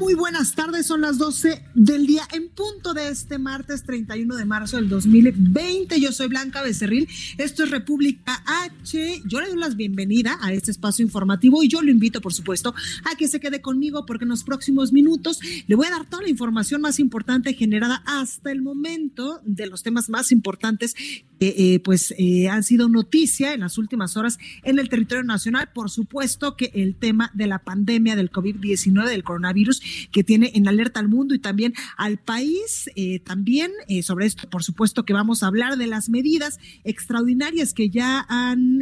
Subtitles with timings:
[0.00, 0.86] Muy buenas tardes.
[0.86, 6.00] Son las 12 del día en punto de este martes 31 de marzo del 2020.
[6.00, 7.06] Yo soy Blanca Becerril.
[7.36, 9.22] Esto es República H.
[9.26, 12.74] Yo le doy la bienvenida a este espacio informativo y yo lo invito, por supuesto,
[13.04, 16.22] a que se quede conmigo porque en los próximos minutos le voy a dar toda
[16.22, 20.94] la información más importante generada hasta el momento de los temas más importantes
[21.40, 25.70] que eh, pues eh, han sido noticia en las últimas horas en el territorio nacional.
[25.74, 29.82] Por supuesto que el tema de la pandemia del COVID-19, del coronavirus,
[30.12, 32.90] que tiene en alerta al mundo y también al país.
[32.96, 33.70] Eh, también
[34.02, 38.80] sobre esto, por supuesto que vamos a hablar de las medidas extraordinarias que ya han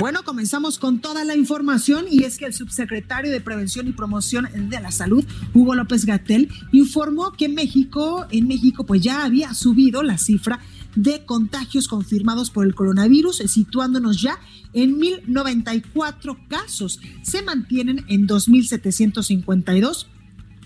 [0.00, 4.48] Bueno, comenzamos con toda la información y es que el subsecretario de Prevención y Promoción
[4.54, 10.02] de la Salud, Hugo López Gatel, informó que México, en México, pues ya había subido
[10.02, 10.58] la cifra
[10.96, 14.38] de contagios confirmados por el coronavirus, situándonos ya
[14.72, 16.98] en 1094 casos.
[17.22, 20.08] Se mantienen en 2752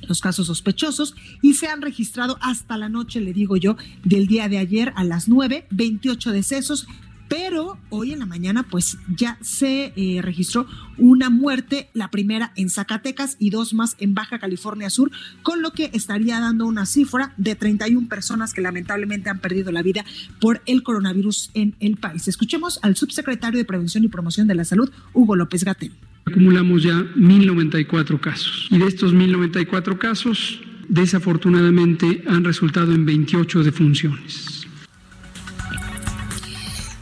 [0.07, 4.49] los casos sospechosos y se han registrado hasta la noche, le digo yo, del día
[4.49, 6.87] de ayer a las 9, 28 decesos,
[7.29, 10.67] pero hoy en la mañana pues ya se eh, registró
[10.99, 15.11] una muerte, la primera en Zacatecas y dos más en Baja California Sur,
[15.43, 19.83] con lo que estaría dando una cifra de 31 personas que lamentablemente han perdido la
[19.83, 20.05] vida
[20.41, 22.29] por el coronavirus en el país.
[22.29, 25.93] Escuchemos al subsecretario de Prevención y Promoción de la Salud, Hugo López Gatel.
[26.27, 34.64] Acumulamos ya 1094 casos y de estos 1094 casos desafortunadamente han resultado en 28 defunciones.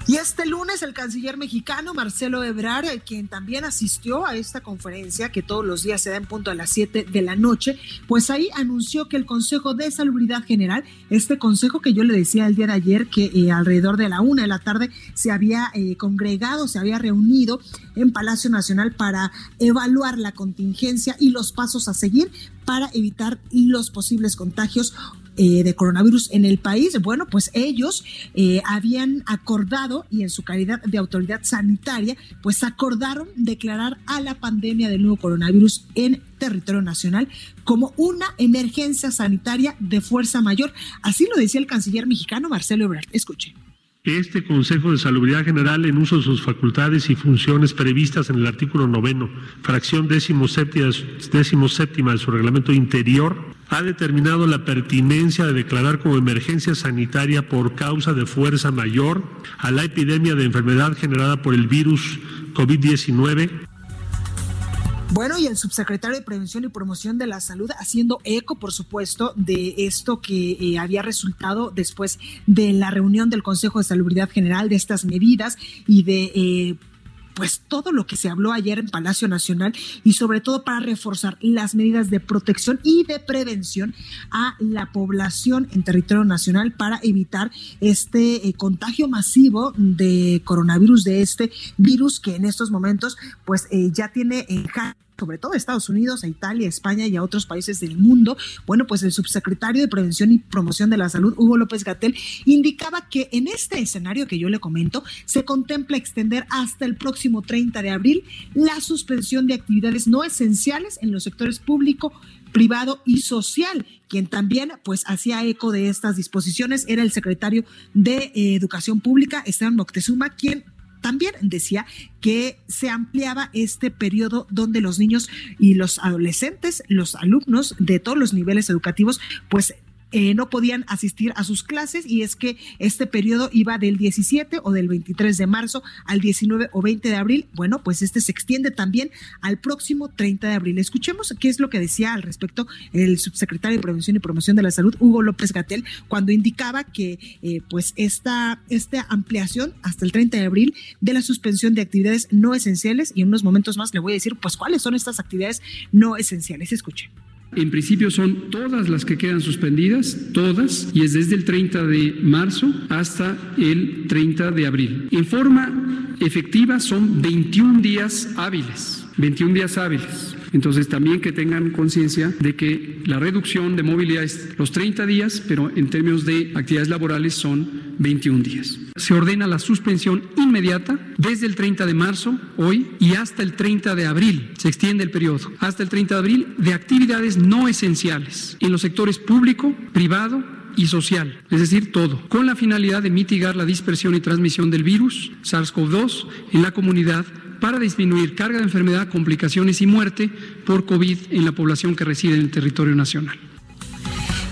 [0.09, 5.31] Y este lunes el canciller mexicano Marcelo Ebrard, eh, quien también asistió a esta conferencia
[5.31, 7.79] que todos los días se da en punto a las 7 de la noche,
[8.09, 12.49] pues ahí anunció que el Consejo de Salubridad General, este consejo que yo le decía
[12.49, 15.71] el día de ayer que eh, alrededor de la una de la tarde se había
[15.73, 17.61] eh, congregado, se había reunido
[17.95, 19.31] en Palacio Nacional para
[19.61, 22.33] evaluar la contingencia y los pasos a seguir
[22.65, 24.95] para evitar los posibles contagios
[25.37, 30.43] eh, de coronavirus en el país, bueno, pues ellos eh, habían acordado y en su
[30.43, 36.83] calidad de autoridad sanitaria, pues acordaron declarar a la pandemia del nuevo coronavirus en territorio
[36.83, 37.29] nacional
[37.65, 40.73] como una emergencia sanitaria de fuerza mayor.
[41.03, 43.07] Así lo decía el canciller mexicano Marcelo Ebrard.
[43.13, 43.55] Escuche
[44.05, 48.49] este Consejo de Salubridad General, en uso de sus facultades y funciones previstas en el
[48.49, 49.31] artículo noveno,
[49.63, 53.37] fracción décimo séptima, de su reglamento interior,
[53.69, 59.23] ha determinado la pertinencia de declarar como emergencia sanitaria por causa de fuerza mayor
[59.59, 62.19] a la epidemia de enfermedad generada por el virus
[62.55, 63.69] COVID-19
[65.13, 69.33] bueno, y el subsecretario de Prevención y Promoción de la Salud haciendo eco, por supuesto,
[69.37, 74.69] de esto que eh, había resultado después de la reunión del Consejo de Salubridad General
[74.69, 76.33] de estas medidas y de...
[76.35, 76.77] Eh,
[77.35, 79.73] pues todo lo que se habló ayer en Palacio Nacional
[80.05, 83.95] y sobre todo para reforzar las medidas de protección y de prevención
[84.31, 91.23] a la población en territorio nacional para evitar este eh, contagio masivo de coronavirus, de
[91.23, 94.67] este virus que en estos momentos pues eh, ya tiene en
[95.19, 98.37] sobre todo a Estados Unidos, a Italia, España y a otros países del mundo.
[98.67, 103.09] Bueno, pues el subsecretario de Prevención y Promoción de la Salud, Hugo López Gatel, indicaba
[103.09, 107.83] que en este escenario que yo le comento, se contempla extender hasta el próximo 30
[107.83, 112.13] de abril la suspensión de actividades no esenciales en los sectores público,
[112.53, 113.87] privado y social.
[114.09, 117.65] Quien también pues hacía eco de estas disposiciones era el secretario
[117.95, 120.65] de eh, Educación Pública, Esteban Moctezuma, quien
[121.03, 121.85] también decía
[122.23, 125.29] que se ampliaba este periodo donde los niños
[125.59, 129.75] y los adolescentes, los alumnos de todos los niveles educativos, pues
[130.13, 134.61] eh, no podían asistir a sus clases y es que este periodo iba del 17
[134.63, 137.47] o del 23 de marzo al 19 o 20 de abril.
[137.55, 140.79] Bueno, pues este se extiende también al próximo 30 de abril.
[140.79, 144.63] Escuchemos qué es lo que decía al respecto el subsecretario de Prevención y Promoción de
[144.63, 148.61] la Salud, Hugo López Gatel, cuando indicaba que eh, pues esta,
[149.09, 153.29] ampliación hasta el 30 de abril de la suspensión de actividades no esenciales y en
[153.29, 156.73] unos momentos más le voy a decir pues cuáles son estas actividades no esenciales.
[156.73, 157.11] Escuche.
[157.55, 162.17] En principio son todas las que quedan suspendidas, todas, y es desde el 30 de
[162.23, 165.09] marzo hasta el 30 de abril.
[165.11, 170.35] En forma efectiva son 21 días hábiles, 21 días hábiles.
[170.53, 175.43] Entonces también que tengan conciencia de que la reducción de movilidad es los 30 días,
[175.47, 178.79] pero en términos de actividades laborales son 21 días.
[178.97, 183.95] Se ordena la suspensión inmediata desde el 30 de marzo, hoy, y hasta el 30
[183.95, 184.51] de abril.
[184.59, 188.83] Se extiende el periodo hasta el 30 de abril de actividades no esenciales en los
[188.83, 190.43] sectores público, privado,
[190.77, 194.83] y social, es decir, todo, con la finalidad de mitigar la dispersión y transmisión del
[194.83, 197.25] virus SARS-CoV-2 en la comunidad
[197.63, 200.29] para disminuir carga de enfermedad, complicaciones y muerte
[200.67, 203.39] por COVID en la población que reside en el territorio nacional.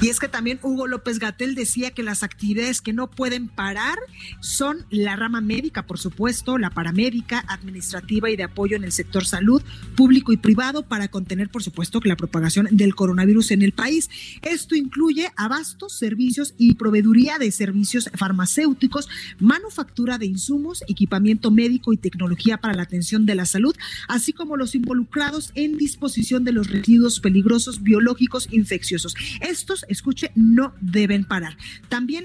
[0.02, 3.98] Y es que también Hugo López Gatel decía que las actividades que no pueden parar
[4.40, 9.26] son la rama médica, por supuesto, la paramédica, administrativa y de apoyo en el sector
[9.26, 9.62] salud,
[9.96, 14.08] público y privado, para contener, por supuesto, la propagación del coronavirus en el país.
[14.40, 19.06] Esto incluye abastos, servicios y proveeduría de servicios farmacéuticos,
[19.38, 23.76] manufactura de insumos, equipamiento médico y tecnología para la atención de la salud,
[24.08, 29.14] así como los involucrados en disposición de los residuos peligrosos biológicos infecciosos.
[29.42, 31.56] Estos escuche, no deben parar.
[31.88, 32.24] También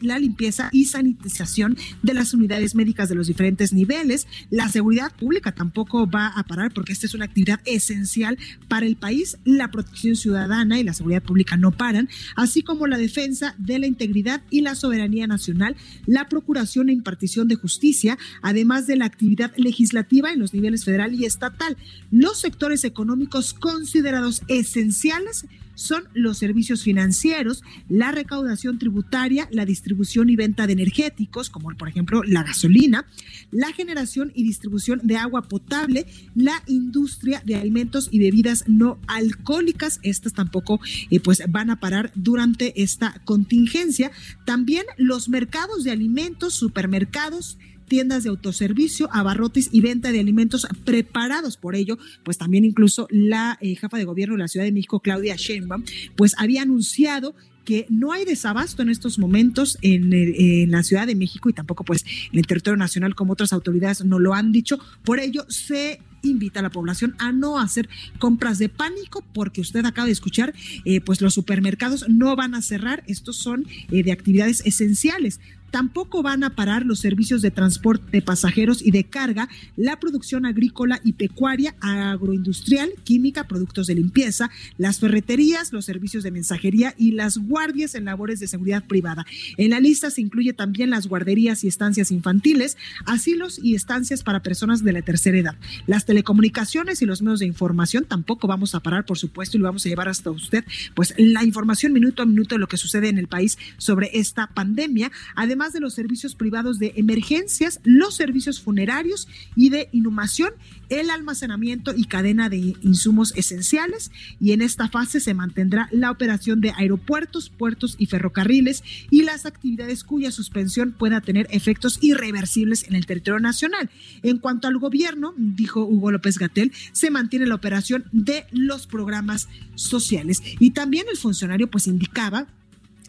[0.00, 4.26] la, limpieza y sanitización de las unidades médicas de los diferentes niveles.
[4.50, 8.38] La seguridad pública tampoco va a parar porque esta es una actividad esencial
[8.68, 9.38] para el país.
[9.44, 13.86] La protección ciudadana y la seguridad pública no paran, así como la defensa de la
[13.86, 15.76] integridad y la soberanía nacional,
[16.06, 21.14] la procuración e impartición de justicia, además de la actividad legislativa en los niveles federal
[21.14, 21.76] y estatal.
[22.10, 30.36] Los sectores económicos considerados esenciales son los servicios financieros, la recaudación tributaria, la distribución y
[30.36, 33.06] venta de energéticos, como por ejemplo la gasolina,
[33.50, 40.00] la generación y distribución de agua potable, la industria de alimentos y bebidas no alcohólicas.
[40.02, 44.10] Estas tampoco eh, pues van a parar durante esta contingencia.
[44.44, 47.58] También los mercados de alimentos, supermercados,
[47.92, 51.58] tiendas de autoservicio, abarrotes y venta de alimentos preparados.
[51.58, 55.00] Por ello, pues también incluso la eh, jefa de gobierno de la Ciudad de México,
[55.00, 55.84] Claudia Sheinbaum,
[56.16, 57.34] pues había anunciado
[57.66, 62.06] que no hay desabasto en estos momentos en, la Ciudad de México y tampoco pues
[62.32, 64.78] en el territorio nacional como otras autoridades no lo han dicho.
[65.04, 69.84] Por ello se invita a la población a no hacer compras de pánico porque usted
[69.84, 70.54] acaba de escuchar,
[70.86, 75.40] eh, pues los supermercados no van a cerrar, estos son eh, de actividades esenciales.
[75.72, 80.44] Tampoco van a parar los servicios de transporte de pasajeros y de carga, la producción
[80.44, 87.12] agrícola y pecuaria, agroindustrial, química, productos de limpieza, las ferreterías, los servicios de mensajería y
[87.12, 89.24] las guardias en labores de seguridad privada.
[89.56, 92.76] En la lista se incluye también las guarderías y estancias infantiles,
[93.06, 95.56] asilos y estancias para personas de la tercera edad.
[95.86, 99.68] Las telecomunicaciones y los medios de información tampoco vamos a parar, por supuesto, y lo
[99.68, 100.64] vamos a llevar hasta usted,
[100.94, 104.48] pues la información minuto a minuto de lo que sucede en el país sobre esta
[104.48, 105.10] pandemia.
[105.34, 110.52] Además, de los servicios privados de emergencias, los servicios funerarios y de inhumación,
[110.88, 114.10] el almacenamiento y cadena de insumos esenciales.
[114.40, 119.46] Y en esta fase se mantendrá la operación de aeropuertos, puertos y ferrocarriles y las
[119.46, 123.90] actividades cuya suspensión pueda tener efectos irreversibles en el territorio nacional.
[124.22, 129.48] En cuanto al gobierno, dijo Hugo López Gatel, se mantiene la operación de los programas
[129.74, 130.42] sociales.
[130.58, 132.46] Y también el funcionario pues indicaba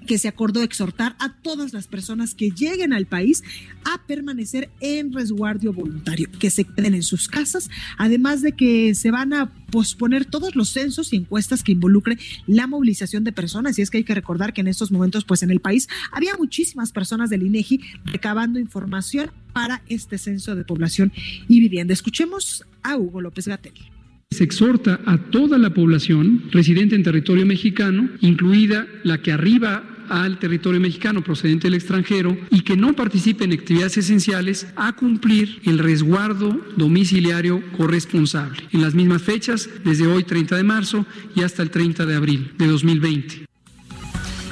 [0.04, 3.44] que se acordó exhortar a todas las personas que lleguen al país
[3.86, 9.12] a permanecer en resguardo voluntario, que se queden en sus casas, además de que se
[9.12, 13.78] van a posponer todos los censos y encuestas que involucren la movilización de personas.
[13.78, 16.36] Y es que hay que recordar que en estos momentos, pues en el país había
[16.38, 21.12] muchísimas personas del INEGI recabando información para este censo de población
[21.48, 21.94] y vivienda.
[21.94, 23.74] Escuchemos a Hugo López Gatel
[24.34, 30.38] se exhorta a toda la población residente en territorio mexicano, incluida la que arriba al
[30.38, 35.80] territorio mexicano procedente del extranjero y que no participe en actividades esenciales a cumplir el
[35.80, 41.06] resguardo domiciliario corresponsable en las mismas fechas desde hoy 30 de marzo
[41.36, 43.53] y hasta el 30 de abril de 2020.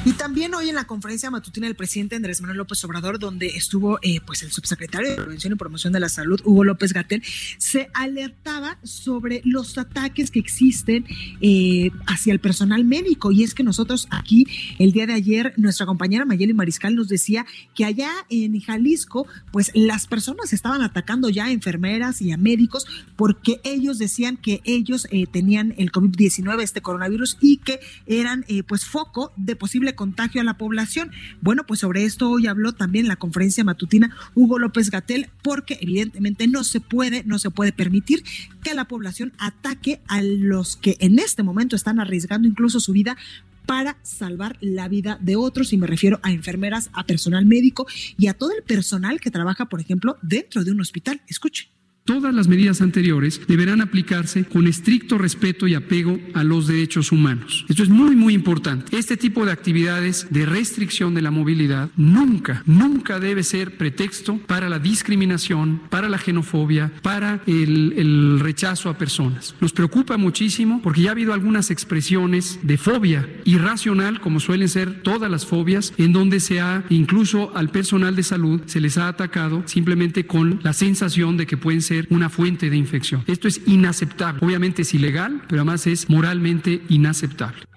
[0.03, 3.99] Y también hoy en la conferencia matutina del presidente Andrés Manuel López Obrador, donde estuvo
[4.01, 7.21] eh, pues el subsecretario de Prevención y Promoción de la Salud, Hugo López Gatel,
[7.59, 11.05] se alertaba sobre los ataques que existen
[11.39, 13.31] eh, hacia el personal médico.
[13.31, 14.47] Y es que nosotros aquí,
[14.79, 19.69] el día de ayer, nuestra compañera Mayeli Mariscal nos decía que allá en Jalisco, pues
[19.75, 25.07] las personas estaban atacando ya a enfermeras y a médicos porque ellos decían que ellos
[25.11, 30.43] eh, tenían el COVID-19, este coronavirus, y que eran pues foco de posible contagio a
[30.43, 31.11] la población.
[31.41, 36.47] Bueno, pues sobre esto hoy habló también la conferencia matutina Hugo López Gatel, porque evidentemente
[36.47, 38.23] no se puede, no se puede permitir
[38.63, 43.17] que la población ataque a los que en este momento están arriesgando incluso su vida
[43.65, 48.27] para salvar la vida de otros y me refiero a enfermeras, a personal médico y
[48.27, 51.21] a todo el personal que trabaja, por ejemplo, dentro de un hospital.
[51.27, 51.69] Escuche.
[52.11, 57.65] Todas las medidas anteriores deberán aplicarse con estricto respeto y apego a los derechos humanos.
[57.69, 58.97] Esto es muy, muy importante.
[58.97, 64.67] Este tipo de actividades de restricción de la movilidad nunca, nunca debe ser pretexto para
[64.67, 69.55] la discriminación, para la xenofobia, para el, el rechazo a personas.
[69.61, 75.01] Nos preocupa muchísimo porque ya ha habido algunas expresiones de fobia irracional, como suelen ser
[75.01, 79.07] todas las fobias, en donde se ha, incluso al personal de salud, se les ha
[79.07, 83.23] atacado simplemente con la sensación de que pueden ser una fuente de infección.
[83.27, 84.39] Esto es inaceptable.
[84.45, 87.70] Obviamente es ilegal, pero además es moralmente inaceptable.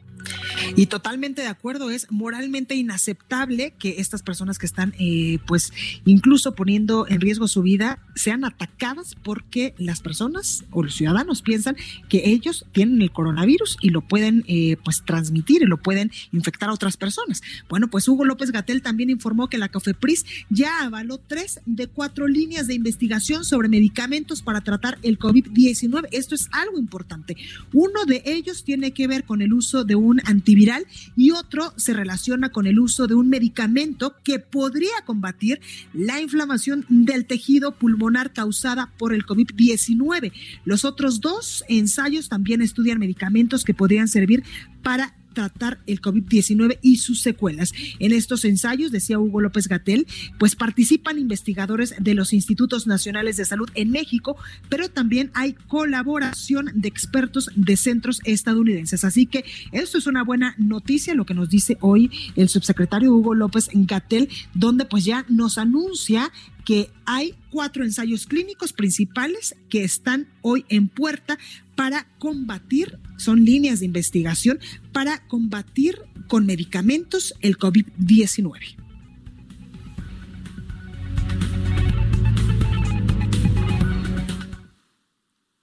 [0.77, 5.73] Y totalmente de acuerdo, es moralmente inaceptable que estas personas que están, eh, pues,
[6.05, 11.77] incluso poniendo en riesgo su vida, sean atacadas porque las personas o los ciudadanos piensan
[12.09, 16.69] que ellos tienen el coronavirus y lo pueden, eh, pues, transmitir y lo pueden infectar
[16.69, 17.43] a otras personas.
[17.69, 22.27] Bueno, pues Hugo López Gatel también informó que la COFEPRIS ya avaló tres de cuatro
[22.27, 26.09] líneas de investigación sobre medicamentos para tratar el COVID-19.
[26.11, 27.37] Esto es algo importante.
[27.73, 31.93] Uno de ellos tiene que ver con el uso de un antiviral y otro se
[31.93, 35.61] relaciona con el uso de un medicamento que podría combatir
[35.93, 40.33] la inflamación del tejido pulmonar causada por el COVID-19.
[40.65, 44.45] Los otros dos ensayos también estudian medicamentos que podrían servir
[44.83, 47.73] para tratar el COVID-19 y sus secuelas.
[47.99, 50.07] En estos ensayos, decía Hugo López Gatel,
[50.39, 54.37] pues participan investigadores de los Institutos Nacionales de Salud en México,
[54.69, 59.05] pero también hay colaboración de expertos de centros estadounidenses.
[59.05, 63.35] Así que esto es una buena noticia, lo que nos dice hoy el subsecretario Hugo
[63.35, 66.33] López Gatel, donde pues ya nos anuncia
[66.65, 71.39] que hay cuatro ensayos clínicos principales que están hoy en puerta
[71.77, 74.59] para combatir, son líneas de investigación
[74.93, 75.99] para combatir
[76.29, 78.77] con medicamentos el COVID-19.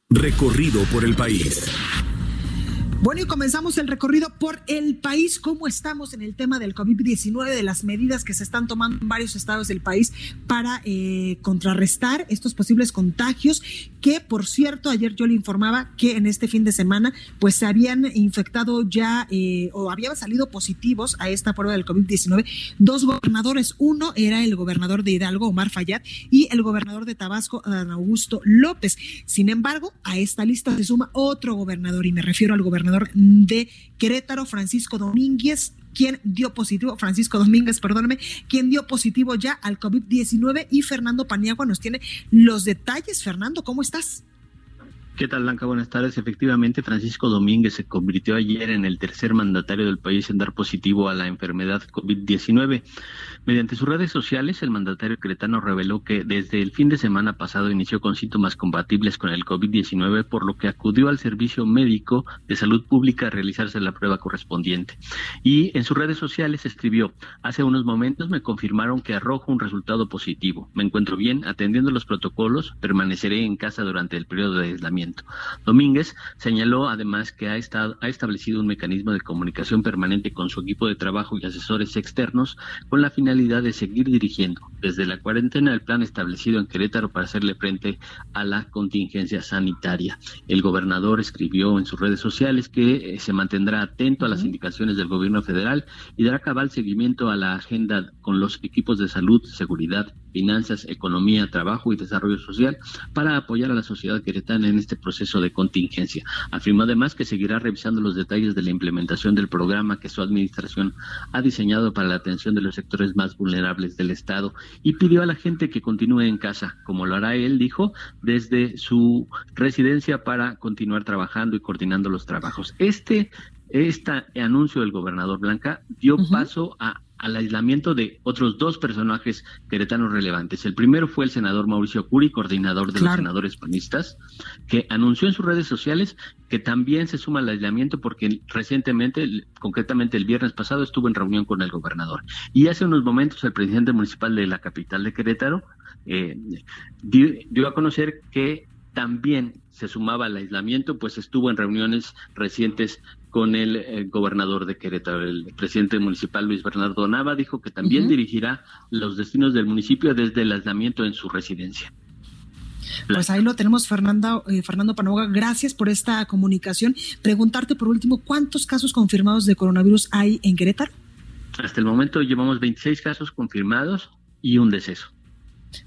[0.10, 1.66] Recorrido por el país.
[3.02, 5.40] Bueno, y comenzamos el recorrido por el país.
[5.40, 9.10] ¿Cómo estamos en el tema del COVID-19, de las medidas que se están tomando en
[9.10, 10.14] varios estados del país
[10.46, 13.64] para eh, contrarrestar estos posibles contagios?
[14.02, 17.66] Que, por cierto, ayer yo le informaba que en este fin de semana, pues se
[17.66, 22.46] habían infectado ya eh, o habían salido positivos a esta prueba del COVID-19
[22.78, 23.74] dos gobernadores.
[23.80, 28.96] Uno era el gobernador de Hidalgo, Omar Fayad, y el gobernador de Tabasco, Augusto López.
[29.26, 33.70] Sin embargo, a esta lista se suma otro gobernador, y me refiero al gobernador de
[33.98, 40.68] Querétaro, Francisco Domínguez, quien dio positivo, Francisco Domínguez, perdóname, quien dio positivo ya al COVID-19
[40.70, 43.24] y Fernando Paniagua nos tiene los detalles.
[43.24, 44.24] Fernando, ¿cómo estás?
[45.18, 45.68] ¿Qué tal, Blanca?
[45.68, 46.18] Buenas tardes.
[46.18, 51.10] Efectivamente, Francisco Domínguez se convirtió ayer en el tercer mandatario del país en dar positivo
[51.10, 52.82] a la enfermedad COVID-19.
[53.46, 57.70] Mediante sus redes sociales, el mandatario cretano reveló que desde el fin de semana pasado
[57.70, 62.56] inició con síntomas compatibles con el COVID-19, por lo que acudió al Servicio Médico de
[62.56, 64.98] Salud Pública a realizarse la prueba correspondiente.
[65.44, 70.10] Y en sus redes sociales escribió, hace unos momentos me confirmaron que arrojo un resultado
[70.10, 70.72] positivo.
[70.74, 75.01] Me encuentro bien, atendiendo los protocolos, permaneceré en casa durante el periodo de aislamiento
[75.66, 80.62] Domínguez señaló además que ha, estado, ha establecido un mecanismo de comunicación permanente con su
[80.62, 82.58] equipo de trabajo y asesores externos
[82.90, 87.26] con la finalidad de seguir dirigiendo desde la cuarentena el plan establecido en Querétaro para
[87.26, 88.00] hacerle frente
[88.34, 90.20] a la contingencia sanitaria.
[90.48, 94.98] El gobernador escribió en sus redes sociales que eh, se mantendrá atento a las indicaciones
[94.98, 95.86] del gobierno federal
[96.18, 101.50] y dará cabal seguimiento a la agenda con los equipos de salud, seguridad, finanzas, economía,
[101.50, 102.78] trabajo y desarrollo social
[103.14, 106.24] para apoyar a la sociedad queretana en este proceso de contingencia.
[106.52, 110.94] Afirmó además que seguirá revisando los detalles de la implementación del programa que su administración
[111.32, 115.26] ha diseñado para la atención de los sectores más vulnerables del Estado y pidió a
[115.26, 120.56] la gente que continúe en casa, como lo hará él, dijo, desde su residencia para
[120.56, 122.74] continuar trabajando y coordinando los trabajos.
[122.80, 123.32] Este,
[123.70, 130.12] este anuncio del gobernador Blanca dio paso a al aislamiento de otros dos personajes queretanos
[130.12, 130.66] relevantes.
[130.66, 134.18] El primero fue el senador Mauricio Curi, coordinador de los senadores panistas,
[134.68, 136.18] que anunció en sus redes sociales
[136.50, 141.46] que también se suma al aislamiento porque recientemente, concretamente el viernes pasado, estuvo en reunión
[141.46, 142.24] con el gobernador.
[142.54, 145.64] Y hace unos momentos el presidente municipal de la capital de Querétaro
[146.08, 146.36] eh,
[147.04, 153.56] dio a conocer que también se sumaba al aislamiento, pues estuvo en reuniones recientes con
[153.56, 155.24] el, gobernador de Querétaro.
[155.24, 160.44] El presidente municipal Luis Bernardo Nava dijo que también dirigirá los destinos del municipio desde
[160.44, 161.92] el aislamiento en su residencia.
[163.08, 165.28] Pues ahí lo tenemos, Fernando, eh, Fernando Panoga.
[165.28, 166.96] Gracias por esta comunicación.
[167.22, 170.92] Preguntarte por último, ¿cuántos casos confirmados de coronavirus hay en Querétaro?
[171.58, 174.10] Hasta el momento llevamos 26 casos confirmados
[174.42, 175.08] y un deceso.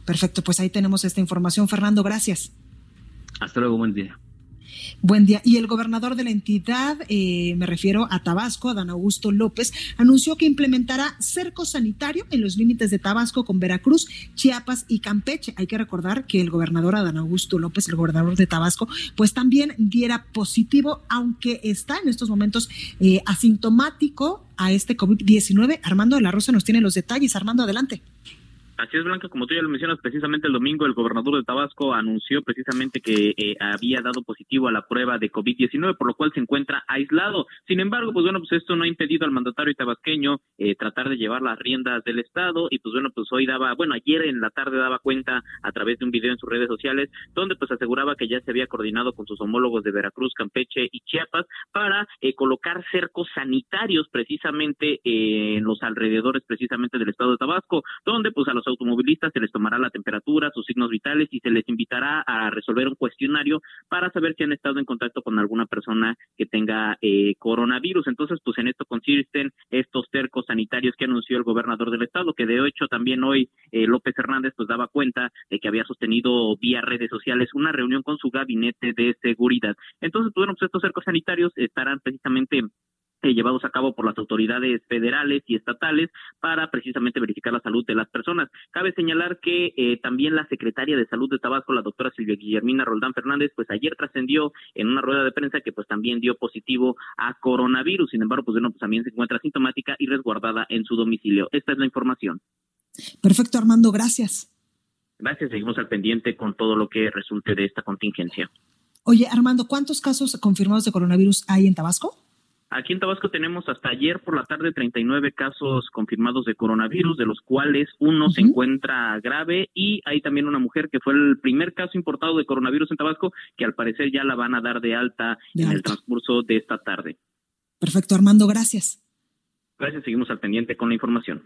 [0.06, 1.68] Perfecto, pues ahí tenemos esta información.
[1.68, 2.52] Fernando, gracias.
[3.40, 4.18] Hasta luego, buen día.
[5.02, 5.40] Buen día.
[5.44, 10.36] Y el gobernador de la entidad, eh, me refiero a Tabasco, Adán Augusto López, anunció
[10.36, 15.54] que implementará cerco sanitario en los límites de Tabasco con Veracruz, Chiapas y Campeche.
[15.56, 19.74] Hay que recordar que el gobernador Adán Augusto López, el gobernador de Tabasco, pues también
[19.78, 22.68] diera positivo, aunque está en estos momentos
[23.00, 25.80] eh, asintomático a este COVID-19.
[25.82, 27.36] Armando de la Rosa nos tiene los detalles.
[27.36, 28.02] Armando, adelante.
[28.76, 31.94] Así es, Blanca, como tú ya lo mencionas, precisamente el domingo el gobernador de Tabasco
[31.94, 36.32] anunció precisamente que eh, había dado positivo a la prueba de COVID-19, por lo cual
[36.34, 37.46] se encuentra aislado.
[37.68, 41.16] Sin embargo, pues bueno, pues esto no ha impedido al mandatario tabasqueño eh, tratar de
[41.16, 44.50] llevar las riendas del Estado y pues bueno, pues hoy daba, bueno, ayer en la
[44.50, 48.16] tarde daba cuenta a través de un video en sus redes sociales donde pues aseguraba
[48.16, 52.34] que ya se había coordinado con sus homólogos de Veracruz, Campeche y Chiapas para eh,
[52.34, 58.52] colocar cercos sanitarios precisamente en los alrededores precisamente del Estado de Tabasco, donde pues a
[58.52, 62.50] los automovilistas se les tomará la temperatura, sus signos vitales y se les invitará a
[62.50, 66.98] resolver un cuestionario para saber si han estado en contacto con alguna persona que tenga
[67.00, 68.06] eh, coronavirus.
[68.08, 72.46] Entonces, pues en esto consisten estos cercos sanitarios que anunció el gobernador del estado, que
[72.46, 76.80] de hecho también hoy eh, López Hernández pues daba cuenta de que había sostenido vía
[76.80, 79.74] redes sociales una reunión con su gabinete de seguridad.
[80.00, 82.62] Entonces, pues, bueno, pues estos cercos sanitarios estarán precisamente
[83.32, 86.10] llevados a cabo por las autoridades federales y estatales
[86.40, 88.50] para precisamente verificar la salud de las personas.
[88.70, 92.84] Cabe señalar que eh, también la secretaria de Salud de Tabasco, la doctora Silvia Guillermina
[92.84, 96.96] Roldán Fernández, pues ayer trascendió en una rueda de prensa que pues también dio positivo
[97.16, 98.10] a coronavirus.
[98.10, 101.48] Sin embargo, pues bueno, pues también se encuentra sintomática y resguardada en su domicilio.
[101.52, 102.40] Esta es la información.
[103.22, 104.50] Perfecto, Armando, gracias.
[105.18, 108.50] Gracias, seguimos al pendiente con todo lo que resulte de esta contingencia.
[109.04, 112.23] Oye, Armando, ¿cuántos casos confirmados de coronavirus hay en Tabasco?
[112.76, 117.24] Aquí en Tabasco tenemos hasta ayer por la tarde 39 casos confirmados de coronavirus, de
[117.24, 121.72] los cuales uno se encuentra grave y hay también una mujer que fue el primer
[121.72, 124.96] caso importado de coronavirus en Tabasco, que al parecer ya la van a dar de
[124.96, 127.16] alta en el transcurso de esta tarde.
[127.78, 129.00] Perfecto, Armando, gracias.
[129.78, 131.44] Gracias, seguimos al pendiente con la información.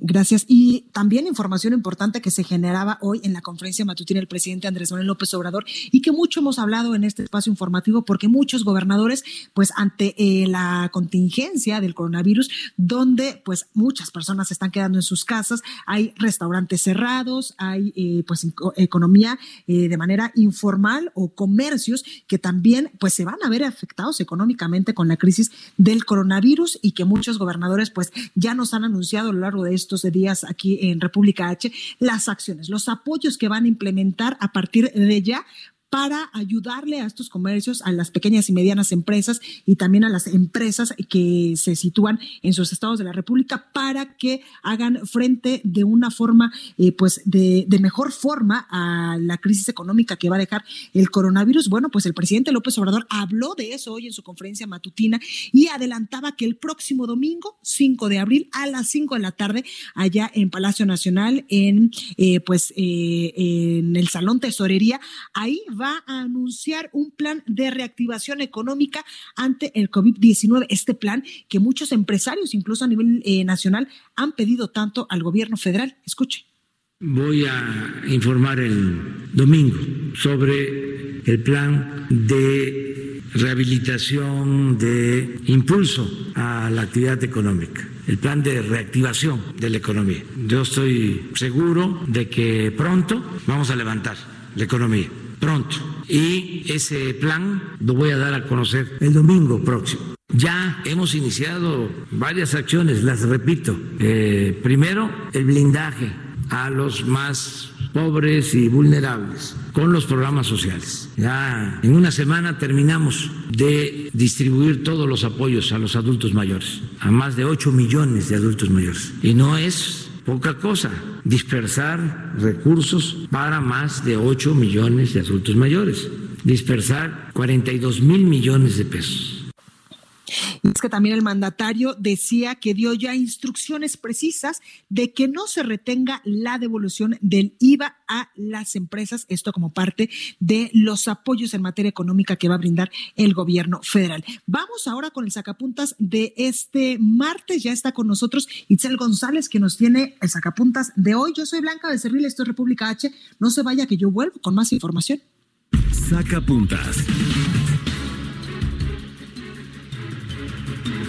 [0.00, 0.44] Gracias.
[0.46, 4.92] Y también información importante que se generaba hoy en la conferencia matutina del presidente Andrés
[4.92, 9.24] Manuel López Obrador y que mucho hemos hablado en este espacio informativo porque muchos gobernadores,
[9.54, 15.02] pues ante eh, la contingencia del coronavirus, donde pues muchas personas se están quedando en
[15.02, 22.04] sus casas, hay restaurantes cerrados, hay eh, pues economía eh, de manera informal o comercios
[22.28, 26.92] que también pues se van a ver afectados económicamente con la crisis del coronavirus y
[26.92, 30.44] que muchos gobernadores pues ya nos han anunciado a lo largo de esto estos días
[30.44, 35.22] aquí en República H, las acciones, los apoyos que van a implementar a partir de
[35.22, 35.46] ya
[35.90, 40.26] para ayudarle a estos comercios, a las pequeñas y medianas empresas y también a las
[40.26, 45.84] empresas que se sitúan en sus estados de la República para que hagan frente de
[45.84, 50.40] una forma, eh, pues de, de, mejor forma a la crisis económica que va a
[50.40, 51.68] dejar el coronavirus.
[51.68, 55.20] Bueno, pues el presidente López Obrador habló de eso hoy en su conferencia matutina
[55.52, 59.64] y adelantaba que el próximo domingo, 5 de abril, a las 5 de la tarde,
[59.94, 65.00] allá en Palacio Nacional, en, eh, pues, eh, en el Salón Tesorería,
[65.32, 69.04] ahí va a anunciar un plan de reactivación económica
[69.36, 70.66] ante el COVID-19.
[70.68, 75.56] Este plan que muchos empresarios, incluso a nivel eh, nacional, han pedido tanto al gobierno
[75.56, 75.96] federal.
[76.04, 76.46] Escuche.
[77.00, 79.78] Voy a informar el domingo
[80.14, 89.40] sobre el plan de rehabilitación, de impulso a la actividad económica el plan de reactivación
[89.58, 90.24] de la economía.
[90.46, 94.16] Yo estoy seguro de que pronto vamos a levantar
[94.56, 95.08] la economía,
[95.38, 95.76] pronto.
[96.08, 100.14] Y ese plan lo voy a dar a conocer el domingo próximo.
[100.32, 103.76] Ya hemos iniciado varias acciones, las repito.
[103.98, 106.12] Eh, primero, el blindaje
[106.50, 111.08] a los más pobres y vulnerables con los programas sociales.
[111.16, 117.10] Ya en una semana terminamos de distribuir todos los apoyos a los adultos mayores, a
[117.10, 119.12] más de 8 millones de adultos mayores.
[119.22, 120.90] Y no es poca cosa.
[121.24, 126.10] Dispersar recursos para más de 8 millones de adultos mayores,
[126.44, 129.37] dispersar 42 mil millones de pesos
[130.62, 135.62] es que también el mandatario decía que dio ya instrucciones precisas de que no se
[135.62, 140.10] retenga la devolución del IVA a las empresas, esto como parte
[140.40, 144.24] de los apoyos en materia económica que va a brindar el gobierno federal.
[144.46, 147.62] Vamos ahora con el sacapuntas de este martes.
[147.62, 151.32] Ya está con nosotros Itzel González, que nos tiene el sacapuntas de hoy.
[151.36, 153.10] Yo soy Blanca Becerril, esto es República H.
[153.38, 155.20] No se vaya que yo vuelvo con más información.
[155.92, 156.96] Sacapuntas.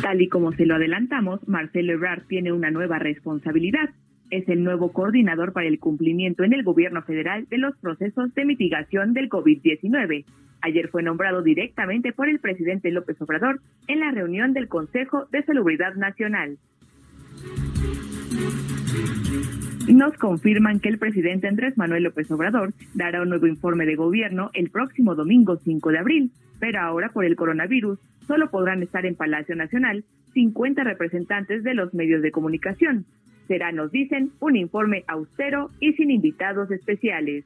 [0.10, 3.92] Tal y como se lo adelantamos, Marcelo Ebrard tiene una nueva responsabilidad.
[4.32, 8.44] Es el nuevo coordinador para el cumplimiento en el gobierno federal de los procesos de
[8.44, 10.26] mitigación del COVID-19.
[10.62, 15.44] Ayer fue nombrado directamente por el presidente López Obrador en la reunión del Consejo de
[15.44, 16.58] Salubridad Nacional.
[19.90, 24.52] Nos confirman que el presidente Andrés Manuel López Obrador dará un nuevo informe de gobierno
[24.54, 27.98] el próximo domingo 5 de abril, pero ahora por el coronavirus
[28.28, 33.08] solo podrán estar en Palacio Nacional 50 representantes de los medios de comunicación.
[33.48, 37.46] Será, nos dicen, un informe austero y sin invitados especiales.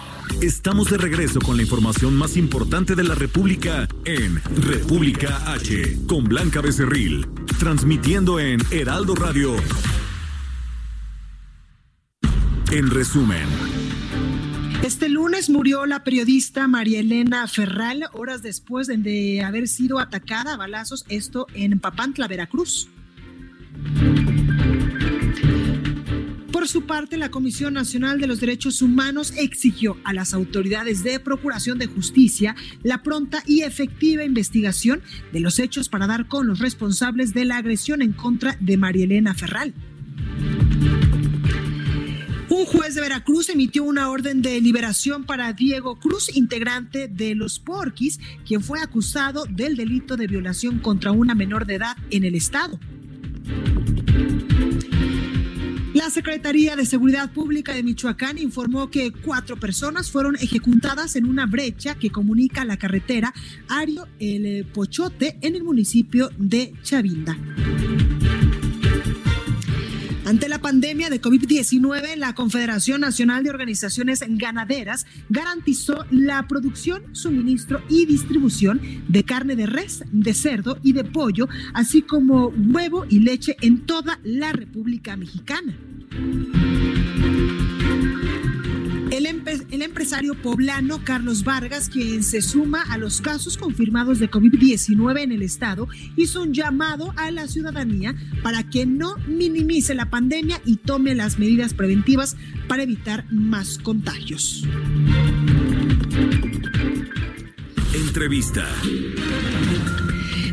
[0.41, 6.23] Estamos de regreso con la información más importante de la República en República H, con
[6.23, 7.27] Blanca Becerril,
[7.59, 9.55] transmitiendo en Heraldo Radio.
[12.71, 13.45] En resumen.
[14.81, 20.57] Este lunes murió la periodista María Elena Ferral, horas después de haber sido atacada a
[20.57, 22.89] balazos, esto en Papantla, Veracruz.
[26.61, 31.19] Por su parte, la Comisión Nacional de los Derechos Humanos exigió a las autoridades de
[31.19, 35.01] Procuración de Justicia la pronta y efectiva investigación
[35.33, 39.05] de los hechos para dar con los responsables de la agresión en contra de María
[39.05, 39.73] Elena Ferral.
[42.49, 47.57] Un juez de Veracruz emitió una orden de liberación para Diego Cruz, integrante de los
[47.57, 52.35] Porquis, quien fue acusado del delito de violación contra una menor de edad en el
[52.35, 52.79] estado.
[56.01, 61.45] La Secretaría de Seguridad Pública de Michoacán informó que cuatro personas fueron ejecutadas en una
[61.45, 63.31] brecha que comunica la carretera
[63.69, 67.37] Ario El Pochote en el municipio de Chavinda.
[70.31, 77.81] Ante la pandemia de COVID-19, la Confederación Nacional de Organizaciones Ganaderas garantizó la producción, suministro
[77.89, 83.19] y distribución de carne de res, de cerdo y de pollo, así como huevo y
[83.19, 85.77] leche en toda la República Mexicana.
[89.71, 95.31] El, empresario poblano Carlos Vargas, quien se suma a los casos confirmados de COVID-19 en
[95.31, 100.77] el estado, hizo un llamado a la ciudadanía para que no minimice la pandemia y
[100.77, 102.35] tome las medidas preventivas
[102.67, 104.63] para evitar más contagios.
[107.93, 108.65] Entrevista.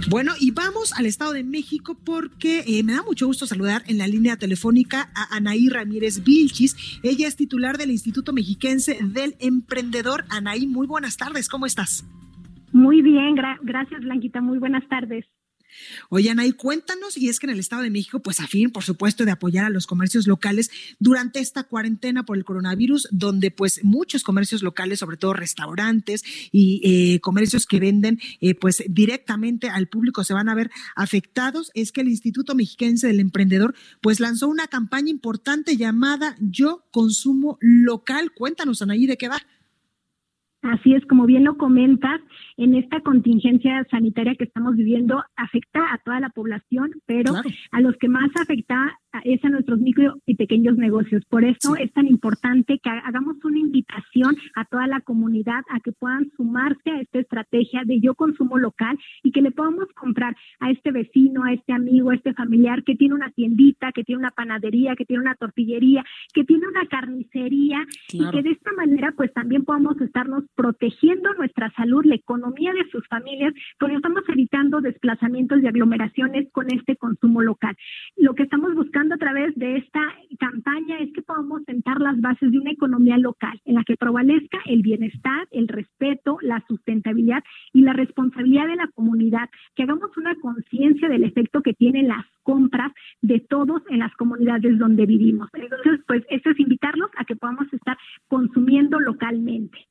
[0.07, 3.99] Bueno, y vamos al Estado de México porque eh, me da mucho gusto saludar en
[3.99, 7.01] la línea telefónica a Anaí Ramírez Vilchis.
[7.03, 10.25] Ella es titular del Instituto Mexiquense del Emprendedor.
[10.31, 12.07] Anaí, muy buenas tardes, ¿cómo estás?
[12.73, 15.27] Muy bien, gracias Blanquita, muy buenas tardes.
[16.09, 18.85] Oye, Anaí, cuéntanos, y es que en el Estado de México, pues a fin, por
[18.85, 23.81] supuesto, de apoyar a los comercios locales durante esta cuarentena por el coronavirus, donde pues
[23.85, 29.89] muchos comercios locales, sobre todo restaurantes y eh, comercios que venden eh, pues directamente al
[29.89, 34.49] público se van a ver afectados, es que el Instituto Mexiquense del Emprendedor pues lanzó
[34.49, 38.33] una campaña importante llamada Yo Consumo Local.
[38.33, 39.43] Cuéntanos, Anaí, ¿de qué va?
[40.71, 42.21] Así es, como bien lo comentas,
[42.59, 47.33] en esta contingencia sanitaria que estamos viviendo afecta a toda la población, pero
[47.73, 51.25] a los que más afecta es a nuestros micro y pequeños negocios.
[51.31, 55.93] Por eso es tan importante que hagamos una invitación a toda la comunidad a que
[55.93, 60.71] puedan sumarse a esta estrategia de yo consumo local y que le podamos comprar a
[60.71, 64.31] este vecino, a este amigo, a este familiar que tiene una tiendita, que tiene una
[64.31, 66.05] panadería, que tiene una tortillería,
[66.35, 71.71] que tiene una carnicería y que de esta manera pues también podamos estarnos protegiendo nuestra
[71.77, 77.43] salud, la economía de sus familias, porque estamos evitando desplazamientos y aglomeraciones con este consumo
[77.43, 77.77] local.
[78.17, 80.01] Lo que estamos buscando a través de esta
[80.41, 84.59] campaña es que podamos sentar las bases de una economía local en la que prevalezca
[84.67, 90.35] el bienestar, el respeto, la sustentabilidad y la responsabilidad de la comunidad, que hagamos una
[90.41, 92.93] conciencia del efecto que tienen las compras
[93.23, 95.51] de todos en las comunidades donde vivimos.
[95.53, 99.88] Entonces, pues esto es invitarlos a que podamos estar consumiendo localmente.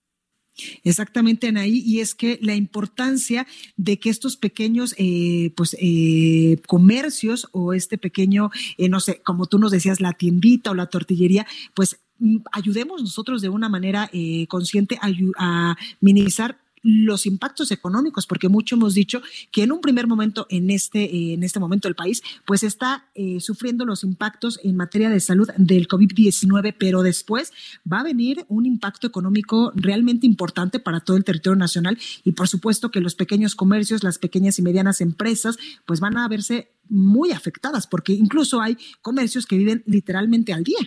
[0.84, 7.48] Exactamente, Anaí, y es que la importancia de que estos pequeños eh, pues eh, comercios
[7.52, 11.46] o este pequeño, eh, no sé, como tú nos decías, la tiendita o la tortillería,
[11.74, 14.10] pues mm, ayudemos nosotros de una manera
[14.48, 20.08] consciente a, a minimizar los impactos económicos, porque mucho hemos dicho que en un primer
[20.08, 24.76] momento, en este, en este momento el país, pues está eh, sufriendo los impactos en
[24.76, 27.52] materia de salud del COVID-19, pero después
[27.92, 32.48] va a venir un impacto económico realmente importante para todo el territorio nacional y por
[32.48, 37.32] supuesto que los pequeños comercios, las pequeñas y medianas empresas, pues van a verse muy
[37.32, 40.80] afectadas, porque incluso hay comercios que viven literalmente al día.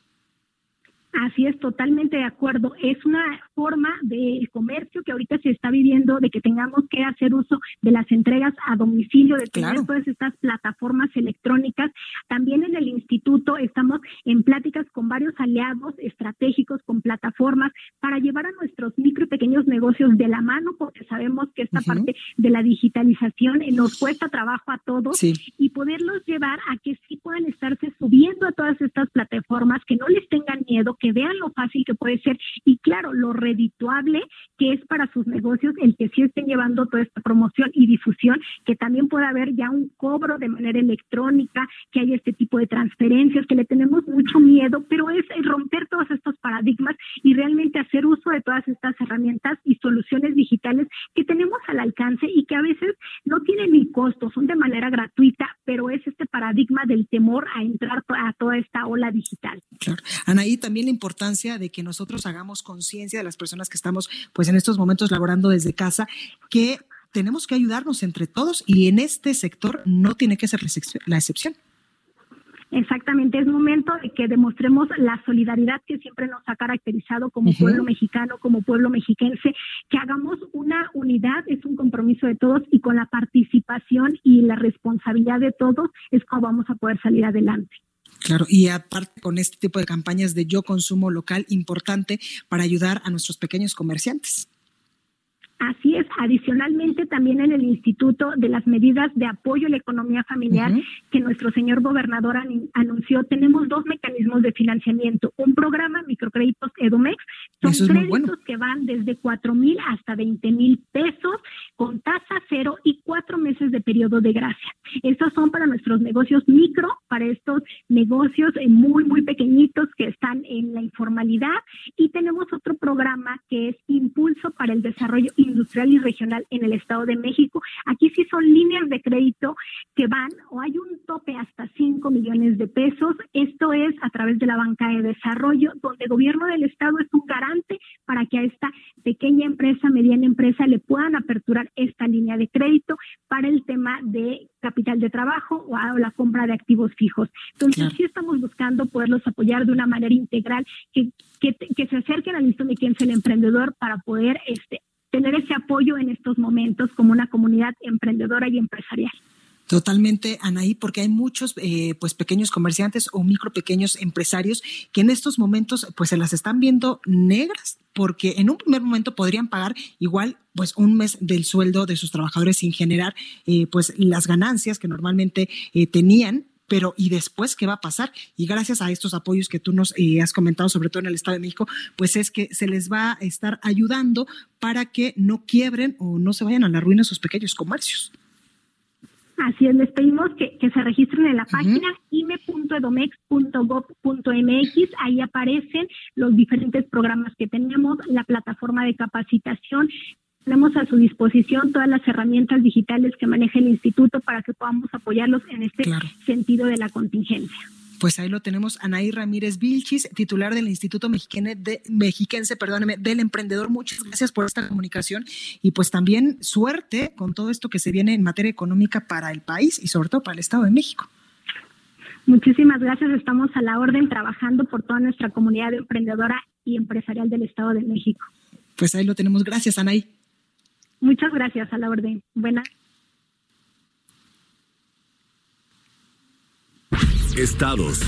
[1.13, 2.73] Así es, totalmente de acuerdo.
[2.81, 3.23] Es una
[3.53, 7.91] forma de comercio que ahorita se está viviendo, de que tengamos que hacer uso de
[7.91, 11.91] las entregas a domicilio, de tener todas estas plataformas electrónicas.
[12.27, 18.47] También en el instituto estamos en pláticas con varios aliados estratégicos, con plataformas, para llevar
[18.47, 22.49] a nuestros micro y pequeños negocios de la mano, porque sabemos que esta parte de
[22.49, 26.91] la digitalización nos cuesta trabajo a todos, y poderlos llevar a que
[27.23, 31.49] puedan estarse subiendo a todas estas plataformas, que no les tengan miedo, que vean lo
[31.51, 32.37] fácil que puede ser.
[32.65, 34.21] Y claro, lo redituable
[34.57, 38.39] que es para sus negocios el que sí estén llevando toda esta promoción y difusión,
[38.65, 42.67] que también pueda haber ya un cobro de manera electrónica, que haya este tipo de
[42.67, 48.05] transferencias, que le tenemos mucho miedo, pero es romper todos estos paradigmas y realmente hacer
[48.05, 52.61] uso de todas estas herramientas y soluciones digitales que tenemos al alcance y que a
[52.61, 57.47] veces no tienen ni costo, son de manera gratuita, pero es este paradigma del temor
[57.55, 59.59] a entrar a toda esta ola digital.
[59.79, 60.03] Claro.
[60.27, 64.55] Anaí, también importancia de que nosotros hagamos conciencia de las personas que estamos pues en
[64.55, 66.07] estos momentos laborando desde casa,
[66.51, 66.77] que
[67.11, 70.59] tenemos que ayudarnos entre todos y en este sector no tiene que ser
[71.07, 71.55] la excepción.
[72.73, 77.83] Exactamente, es momento de que demostremos la solidaridad que siempre nos ha caracterizado como pueblo
[77.83, 79.53] mexicano, como pueblo mexiquense,
[79.89, 84.55] que hagamos una unidad, es un compromiso de todos y con la participación y la
[84.55, 87.75] responsabilidad de todos es como vamos a poder salir adelante.
[88.23, 92.19] Claro, y aparte con este tipo de campañas de yo consumo local importante
[92.49, 94.49] para ayudar a nuestros pequeños comerciantes.
[95.59, 100.23] Así es, adicionalmente también en el Instituto de las Medidas de Apoyo a la Economía
[100.23, 100.71] Familiar
[101.11, 102.37] que nuestro señor gobernador
[102.73, 105.33] anunció, tenemos dos mecanismos de financiamiento.
[105.37, 107.17] Un programa, microcréditos Edumex,
[107.61, 111.35] son créditos que van desde cuatro mil hasta 20 mil pesos
[111.75, 114.71] con tasa cero y cuatro meses de periodo de gracia.
[115.01, 120.43] Estos son para nuestros negocios micro, para estos negocios eh, muy, muy pequeñitos que están
[120.45, 121.55] en la informalidad.
[121.97, 126.73] Y tenemos otro programa que es Impulso para el Desarrollo industrial y regional en el
[126.73, 127.61] Estado de México.
[127.85, 129.55] Aquí sí son líneas de crédito
[129.95, 133.15] que van o hay un tope hasta 5 millones de pesos.
[133.33, 137.07] Esto es a través de la banca de desarrollo, donde el gobierno del Estado es
[137.13, 138.71] un garante para que a esta
[139.03, 142.97] pequeña empresa, mediana empresa, le puedan aperturar esta línea de crédito
[143.27, 147.29] para el tema de capital de trabajo o la compra de activos fijos.
[147.53, 152.35] Entonces, sí estamos buscando poderlos apoyar de una manera integral, que, que, que se acerquen
[152.35, 154.81] al listo de quién es el emprendedor para poder este,
[155.13, 159.11] tener ese apoyo en estos momentos como una comunidad emprendedora y empresarial.
[159.67, 165.11] Totalmente, Anaí, porque hay muchos eh, pues pequeños comerciantes o micro pequeños empresarios que en
[165.11, 169.75] estos momentos pues se las están viendo negras porque en un primer momento podrían pagar
[169.99, 174.79] igual pues un mes del sueldo de sus trabajadores sin generar eh, pues las ganancias
[174.79, 178.11] que normalmente eh, tenían pero ¿y después qué va a pasar?
[178.35, 181.15] Y gracias a estos apoyos que tú nos eh, has comentado, sobre todo en el
[181.15, 184.27] Estado de México, pues es que se les va a estar ayudando
[184.59, 188.11] para que no quiebren o no se vayan a la ruina sus pequeños comercios.
[189.37, 194.89] Así es, les pedimos que, se registren en la página ime.edomex.gov.mx.
[194.99, 199.89] Ahí aparecen los diferentes programas que tenemos, la plataforma de capacitación,
[200.43, 204.89] tenemos a su disposición todas las herramientas digitales que maneja el instituto para que podamos
[204.93, 205.83] apoyarlos en este
[206.25, 207.57] sentido de la contingencia.
[207.99, 213.21] Pues ahí lo tenemos, Anaí Ramírez Vilchis, titular del Instituto Mexicane de, Mexiquense, perdóneme, del
[213.21, 213.69] Emprendedor.
[213.69, 215.23] Muchas gracias por esta comunicación
[215.61, 219.39] y pues también suerte con todo esto que se viene en materia económica para el
[219.39, 221.09] país y sobre todo para el Estado de México.
[222.25, 227.43] Muchísimas gracias, estamos a la orden trabajando por toda nuestra comunidad emprendedora y empresarial del
[227.43, 228.25] Estado de México.
[228.75, 230.09] Pues ahí lo tenemos, gracias Anaí.
[231.03, 232.23] Muchas gracias a la orden.
[232.33, 232.63] Buenas.
[237.37, 237.99] Estados.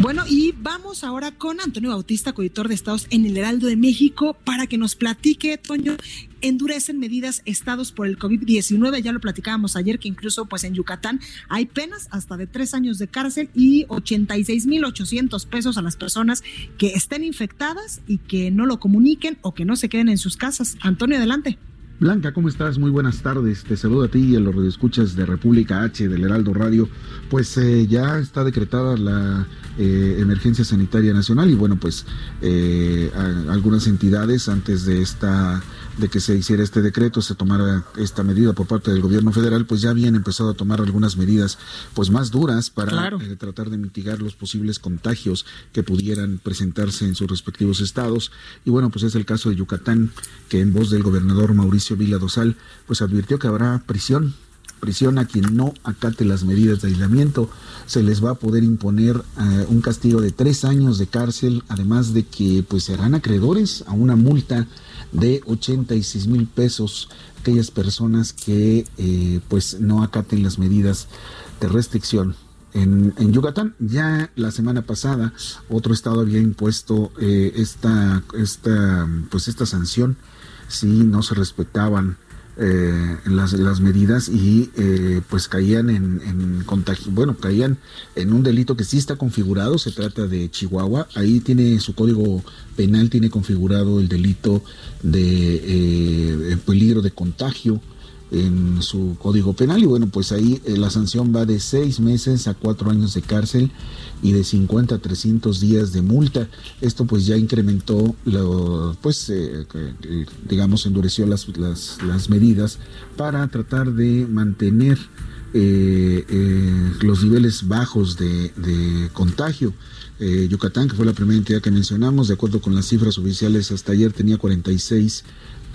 [0.00, 4.36] Bueno, y vamos ahora con Antonio Bautista, coeditor de Estados en el Heraldo de México,
[4.44, 5.96] para que nos platique, Toño,
[6.42, 9.00] endurecen medidas estados por el COVID-19.
[9.00, 12.98] Ya lo platicábamos ayer que incluso pues en Yucatán hay penas hasta de tres años
[12.98, 16.44] de cárcel y 86 mil 800 pesos a las personas
[16.76, 20.36] que estén infectadas y que no lo comuniquen o que no se queden en sus
[20.36, 20.76] casas.
[20.82, 21.58] Antonio, adelante.
[21.98, 22.78] Blanca, ¿cómo estás?
[22.78, 23.64] Muy buenas tardes.
[23.64, 26.90] Te saludo a ti y a los radioescuchas de República H del Heraldo Radio.
[27.30, 29.46] Pues eh, ya está decretada la
[29.78, 32.04] eh, emergencia sanitaria nacional y bueno, pues
[32.42, 33.10] eh,
[33.48, 35.62] algunas entidades antes de esta
[35.98, 39.66] de que se hiciera este decreto, se tomara esta medida por parte del gobierno federal,
[39.66, 41.58] pues ya habían empezado a tomar algunas medidas
[41.94, 47.14] pues más duras para eh, tratar de mitigar los posibles contagios que pudieran presentarse en
[47.14, 48.32] sus respectivos estados.
[48.64, 50.12] Y bueno, pues es el caso de Yucatán,
[50.48, 54.34] que en voz del gobernador Mauricio Vila Dosal, pues advirtió que habrá prisión
[54.80, 57.50] prisión a quien no acate las medidas de aislamiento.
[57.86, 62.12] Se les va a poder imponer eh, un castigo de tres años de cárcel, además
[62.12, 64.66] de que pues serán acreedores a una multa
[65.16, 67.08] de 86 mil pesos
[67.40, 71.08] aquellas personas que eh, pues no acaten las medidas
[71.60, 72.34] de restricción.
[72.72, 75.32] En, en, Yucatán ya la semana pasada
[75.70, 80.16] otro estado había impuesto eh, esta, esta, pues esta sanción
[80.68, 82.18] si no se respetaban
[82.58, 87.76] eh, las, las, medidas y eh, pues caían en, en, contagio, bueno, caían
[88.14, 92.42] en un delito que sí está configurado, se trata de Chihuahua, ahí tiene su código
[92.74, 94.62] penal, tiene configurado el delito
[95.02, 97.80] de eh, peligro de contagio
[98.30, 102.54] en su código penal y bueno, pues ahí la sanción va de seis meses a
[102.54, 103.70] cuatro años de cárcel
[104.22, 106.48] y de 50 a 300 días de multa.
[106.80, 109.66] Esto pues ya incrementó, lo, pues eh,
[110.48, 112.78] digamos, endureció las, las, medidas
[113.16, 114.98] para tratar de mantener
[115.54, 119.72] eh, eh, los niveles bajos de, de contagio.
[120.18, 123.92] Yucatán, que fue la primera entidad que mencionamos, de acuerdo con las cifras oficiales, hasta
[123.92, 125.24] ayer tenía 46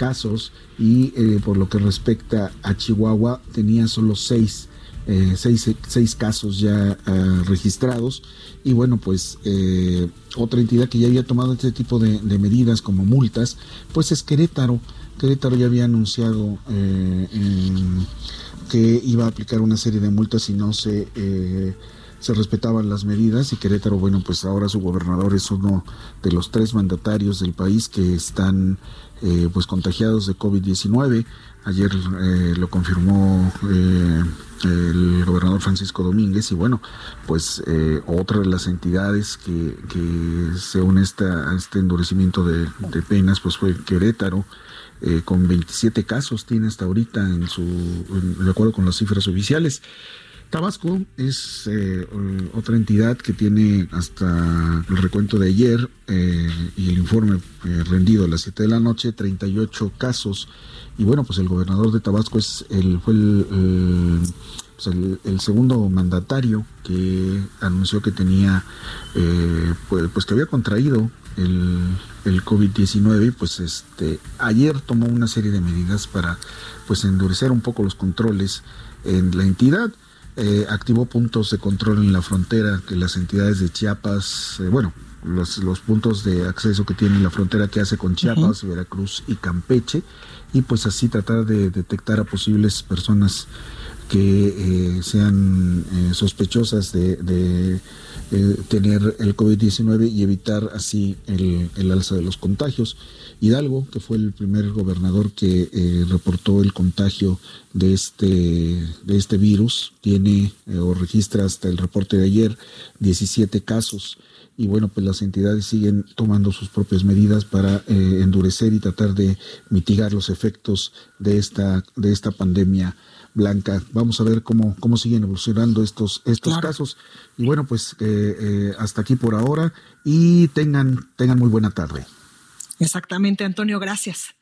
[0.02, 1.12] casos y
[1.46, 4.70] por lo que respecta a Chihuahua tenía solo 6
[5.08, 8.24] eh, seis, casos ya ah, registrados.
[8.64, 13.06] Y bueno pues eh, otra entidad que ya había tomado este tipo de, medidas como
[13.06, 13.58] multas
[13.94, 14.80] pues es Querétaro.
[15.20, 17.28] Querétaro ya había anunciado eh,
[18.70, 21.08] que iba a aplicar una serie de multas si no se
[22.22, 23.52] se respetaban las medidas.
[23.52, 25.84] Y Querétaro, bueno, pues ahora su gobernador es uno
[26.22, 28.78] de los tres mandatarios del país que están
[29.24, 31.26] eh, pues contagiados de COVID-19.
[31.66, 34.24] Ayer eh, lo confirmó eh,
[34.64, 36.82] el gobernador Francisco Domínguez y bueno,
[37.28, 37.64] pues
[38.08, 42.68] otra de las entidades que, que se une a este endurecimiento de,
[43.08, 44.46] penas pues fue Querétaro.
[45.26, 47.64] con 27 casos tiene hasta ahorita en su,
[48.40, 49.82] de acuerdo con las cifras oficiales.
[50.52, 52.06] Tabasco es eh,
[52.54, 58.26] otra entidad que tiene hasta el recuento de ayer eh, y el informe eh, rendido
[58.26, 60.50] a las 7 de la noche, 38 casos.
[60.98, 63.14] Y bueno, pues el gobernador de Tabasco es el, fue
[64.76, 68.66] pues el, segundo mandatario que anunció que tenía,
[69.88, 71.80] pues, pues, que había contraído el,
[72.26, 76.38] el COVID-19 y pues este, ayer tomó una serie de medidas para
[76.88, 78.64] pues endurecer un poco los controles
[79.06, 79.92] en la entidad.
[80.38, 84.94] Eh, activó puntos de control en la frontera que las entidades de Chiapas, eh, bueno,
[85.26, 89.36] los, los, puntos de acceso que tiene la frontera que hace con Chiapas, Veracruz y
[89.36, 90.04] Campeche,
[90.54, 93.48] y pues así tratar de detectar a posibles personas
[94.08, 97.80] que eh, sean sospechosas de,
[98.70, 102.96] tener el COVID-19 y evitar así el, el alza de los contagios.
[103.42, 107.40] Hidalgo, que fue el primer gobernador que eh, reportó el contagio
[107.74, 108.28] de este,
[109.04, 112.56] de este virus, tiene eh, o registra hasta el reporte de ayer
[113.00, 114.20] 17 casos.
[114.58, 119.16] Y bueno, pues las entidades siguen tomando sus propias medidas para eh, endurecer y tratar
[119.16, 119.36] de
[119.72, 122.96] mitigar los efectos de esta, de esta pandemia
[123.34, 123.82] blanca.
[123.92, 126.96] Vamos a ver cómo, cómo siguen evolucionando estos, estos casos.
[127.40, 127.96] Y bueno, pues
[128.78, 129.74] hasta aquí por ahora
[130.06, 132.06] y tengan, tengan muy buena tarde.
[132.82, 134.36] Exactamente, Antonio, gracias.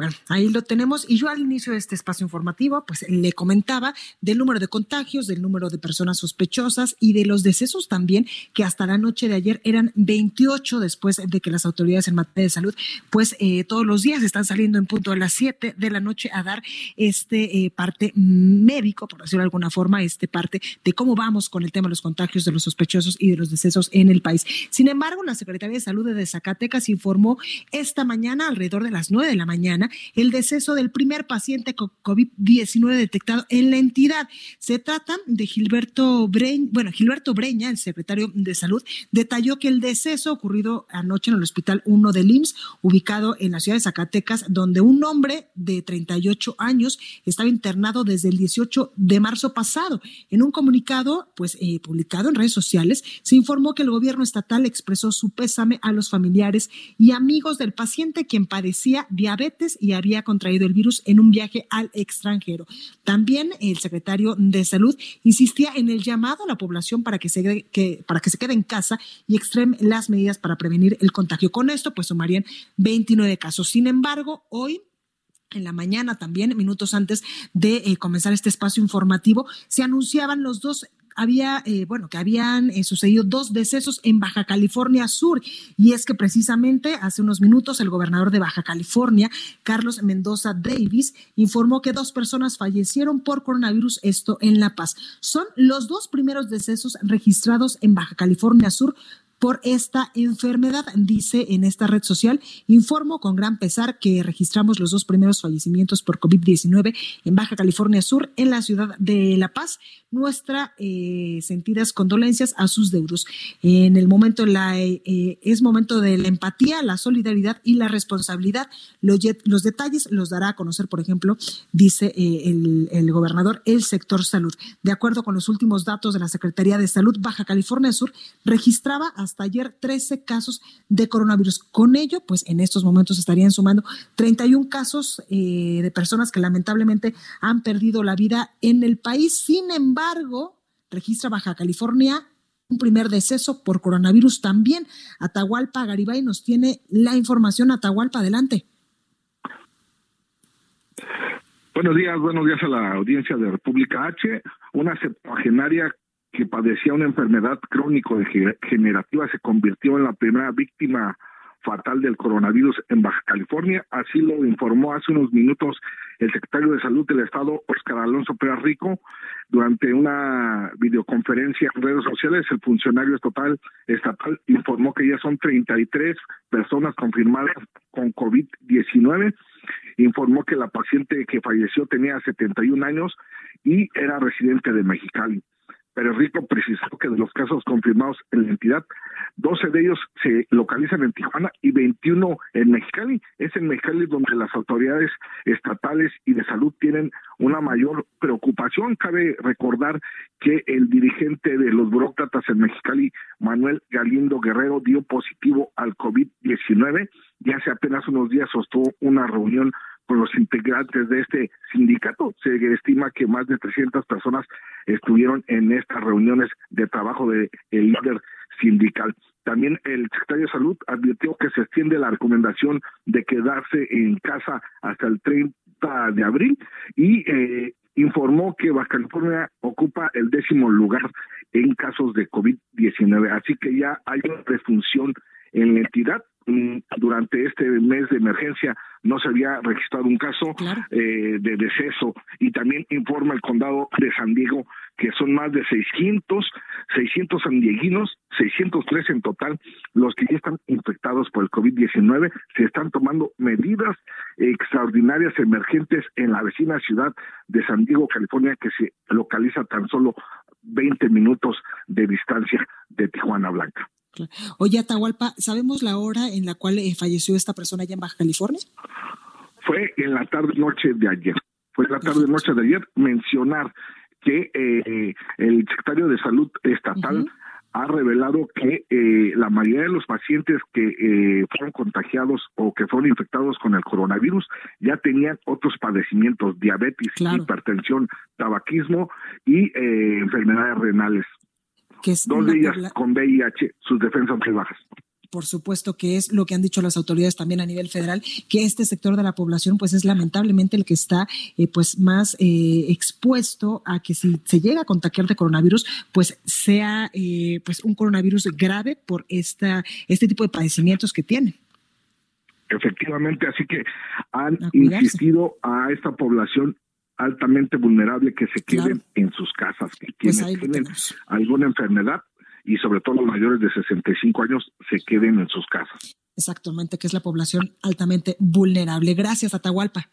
[0.00, 1.04] Bueno, ahí lo tenemos.
[1.06, 3.92] Y yo al inicio de este espacio informativo, pues le comentaba
[4.22, 8.64] del número de contagios, del número de personas sospechosas y de los decesos también, que
[8.64, 12.48] hasta la noche de ayer eran 28 después de que las autoridades en materia de
[12.48, 12.74] salud,
[13.10, 16.30] pues eh, todos los días están saliendo en punto a las 7 de la noche
[16.32, 16.62] a dar
[16.96, 21.62] este eh, parte médico, por decirlo de alguna forma, este parte de cómo vamos con
[21.62, 24.46] el tema de los contagios, de los sospechosos y de los decesos en el país.
[24.70, 27.36] Sin embargo, la Secretaría de Salud de Zacatecas informó
[27.70, 31.90] esta mañana, alrededor de las 9 de la mañana, el deceso del primer paciente con
[32.02, 34.28] COVID-19 detectado en la entidad.
[34.58, 39.80] Se trata de Gilberto Breña, bueno, Gilberto Breña, el secretario de Salud, detalló que el
[39.80, 44.44] deceso ocurrido anoche en el Hospital 1 del IMSS, ubicado en la ciudad de Zacatecas,
[44.48, 50.00] donde un hombre de 38 años estaba internado desde el 18 de marzo pasado.
[50.30, 54.66] En un comunicado, pues eh, publicado en redes sociales, se informó que el gobierno estatal
[54.66, 60.22] expresó su pésame a los familiares y amigos del paciente, quien padecía diabetes y había
[60.22, 62.66] contraído el virus en un viaje al extranjero.
[63.02, 67.64] También el secretario de Salud insistía en el llamado a la población para que se,
[67.72, 71.50] que, para que se quede en casa y extreme las medidas para prevenir el contagio.
[71.50, 72.44] Con esto, pues sumarían
[72.76, 73.70] 29 casos.
[73.70, 74.82] Sin embargo, hoy
[75.52, 80.60] en la mañana también, minutos antes de eh, comenzar este espacio informativo, se anunciaban los
[80.60, 80.86] dos
[81.16, 85.42] había, eh, bueno, que habían eh, sucedido dos decesos en Baja California Sur.
[85.76, 89.30] Y es que precisamente hace unos minutos el gobernador de Baja California,
[89.62, 94.96] Carlos Mendoza Davis, informó que dos personas fallecieron por coronavirus, esto en La Paz.
[95.20, 98.94] Son los dos primeros decesos registrados en Baja California Sur
[99.40, 102.40] por esta enfermedad, dice en esta red social.
[102.66, 108.02] Informo con gran pesar que registramos los dos primeros fallecimientos por COVID-19 en Baja California
[108.02, 109.80] Sur, en la ciudad de La Paz.
[110.10, 113.24] Nuestras eh, sentidas condolencias a sus deudos.
[113.62, 118.68] En el momento, la, eh, es momento de la empatía, la solidaridad y la responsabilidad.
[119.00, 121.38] Los, los detalles los dará a conocer, por ejemplo,
[121.72, 124.52] dice eh, el, el gobernador, el sector salud.
[124.82, 128.12] De acuerdo con los últimos datos de la Secretaría de Salud, Baja California Sur
[128.44, 131.58] registraba hasta ayer 13 casos de coronavirus.
[131.58, 133.82] Con ello, pues en estos momentos estarían sumando
[134.16, 139.38] 31 casos eh, de personas que lamentablemente han perdido la vida en el país.
[139.38, 140.58] Sin embargo,
[140.90, 142.26] registra Baja California
[142.68, 144.86] un primer deceso por coronavirus también.
[145.18, 147.72] Atahualpa Garibay nos tiene la información.
[147.72, 148.64] Atahualpa, adelante.
[151.74, 154.42] Buenos días, buenos días a la audiencia de República H.
[154.74, 155.92] Una septuagenaria
[156.32, 161.16] que padecía una enfermedad crónico-degenerativa se convirtió en la primera víctima
[161.62, 163.84] fatal del coronavirus en Baja California.
[163.90, 165.78] Así lo informó hace unos minutos
[166.18, 169.00] el secretario de Salud del Estado, Oscar Alonso Pérez Rico,
[169.48, 172.46] durante una videoconferencia en redes sociales.
[172.50, 176.16] El funcionario estatal, estatal informó que ya son 33
[176.50, 177.56] personas confirmadas
[177.90, 179.34] con COVID-19.
[179.96, 183.16] Informó que la paciente que falleció tenía 71 años
[183.64, 185.42] y era residente de Mexicali.
[185.94, 188.84] Pero Rico precisó que de los casos confirmados en la entidad,
[189.36, 193.20] 12 de ellos se localizan en Tijuana y 21 en Mexicali.
[193.38, 195.10] Es en Mexicali donde las autoridades
[195.44, 198.96] estatales y de salud tienen una mayor preocupación.
[198.96, 200.00] Cabe recordar
[200.40, 207.08] que el dirigente de los burócratas en Mexicali, Manuel Galindo Guerrero, dio positivo al COVID-19
[207.40, 209.72] y hace apenas unos días sostuvo una reunión
[210.10, 212.34] con los integrantes de este sindicato.
[212.42, 214.44] Se estima que más de 300 personas
[214.86, 218.20] estuvieron en estas reuniones de trabajo del líder
[218.60, 219.14] sindical.
[219.44, 224.60] También el secretario de Salud advirtió que se extiende la recomendación de quedarse en casa
[224.82, 226.58] hasta el 30 de abril
[226.96, 231.08] y eh, informó que Baja California ocupa el décimo lugar
[231.52, 233.30] en casos de COVID-19.
[233.30, 235.14] Así que ya hay una refunción
[235.52, 236.24] en la entidad
[236.96, 240.54] durante este mes de emergencia no se había registrado un caso
[240.90, 244.66] eh, de deceso y también informa el condado de San Diego
[245.00, 246.50] que son más de 600,
[246.94, 249.58] 600 sandieguinos, 603 en total,
[249.94, 252.30] los que ya están infectados por el COVID-19.
[252.54, 253.96] Se están tomando medidas
[254.36, 257.14] extraordinarias emergentes en la vecina ciudad
[257.48, 260.14] de San Diego, California, que se localiza tan solo
[260.62, 263.88] 20 minutos de distancia de Tijuana Blanca.
[264.58, 268.16] Oye, Atahualpa, ¿sabemos la hora en la cual eh, falleció esta persona allá en Baja
[268.18, 268.60] California?
[269.66, 271.34] Fue en la tarde-noche de ayer.
[271.72, 272.88] Fue en la tarde-noche de ayer.
[272.96, 273.72] Mencionar
[274.20, 277.30] que eh, el secretario de Salud Estatal
[277.72, 283.10] ha revelado que eh, la mayoría de los pacientes que fueron contagiados o que fueron
[283.10, 284.46] infectados con el coronavirus
[284.80, 289.08] ya tenían otros padecimientos, diabetes, hipertensión, tabaquismo
[289.46, 291.26] y enfermedades renales
[292.02, 294.78] que es dos de ellas con VIH, sus defensas muy bajas
[295.30, 298.64] por supuesto que es lo que han dicho las autoridades también a nivel federal, que
[298.64, 301.26] este sector de la población pues es lamentablemente el que está
[301.56, 306.40] eh, pues más eh, expuesto a que si se llega a contagiar de coronavirus pues
[306.44, 311.54] sea eh, pues un coronavirus grave por esta, este tipo de padecimientos que tienen.
[312.68, 313.82] Efectivamente, así que
[314.30, 316.76] han insistido a esta población
[317.20, 320.84] altamente vulnerable que se queden en sus casas, que pues quienes tienen
[321.26, 322.22] alguna enfermedad
[322.64, 326.16] y sobre todo los mayores de 65 años se queden en sus casas.
[326.36, 329.14] Exactamente, que es la población altamente vulnerable.
[329.14, 330.08] Gracias, Atahualpa.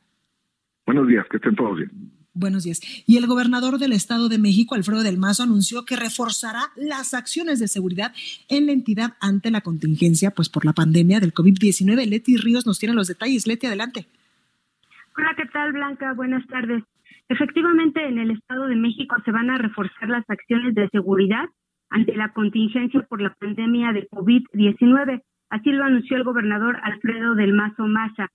[0.85, 1.91] Buenos días, que estén todos bien.
[2.33, 2.81] Buenos días.
[3.07, 7.59] Y el gobernador del Estado de México, Alfredo del Mazo, anunció que reforzará las acciones
[7.59, 8.13] de seguridad
[8.47, 12.05] en la entidad ante la contingencia, pues por la pandemia del COVID-19.
[12.05, 13.47] Leti Ríos nos tiene los detalles.
[13.47, 14.07] Leti, adelante.
[15.17, 16.13] Hola, ¿qué tal, Blanca?
[16.13, 16.83] Buenas tardes.
[17.29, 21.45] Efectivamente, en el Estado de México se van a reforzar las acciones de seguridad
[21.89, 25.21] ante la contingencia por la pandemia de COVID-19.
[25.49, 28.27] Así lo anunció el gobernador Alfredo del Mazo Maza.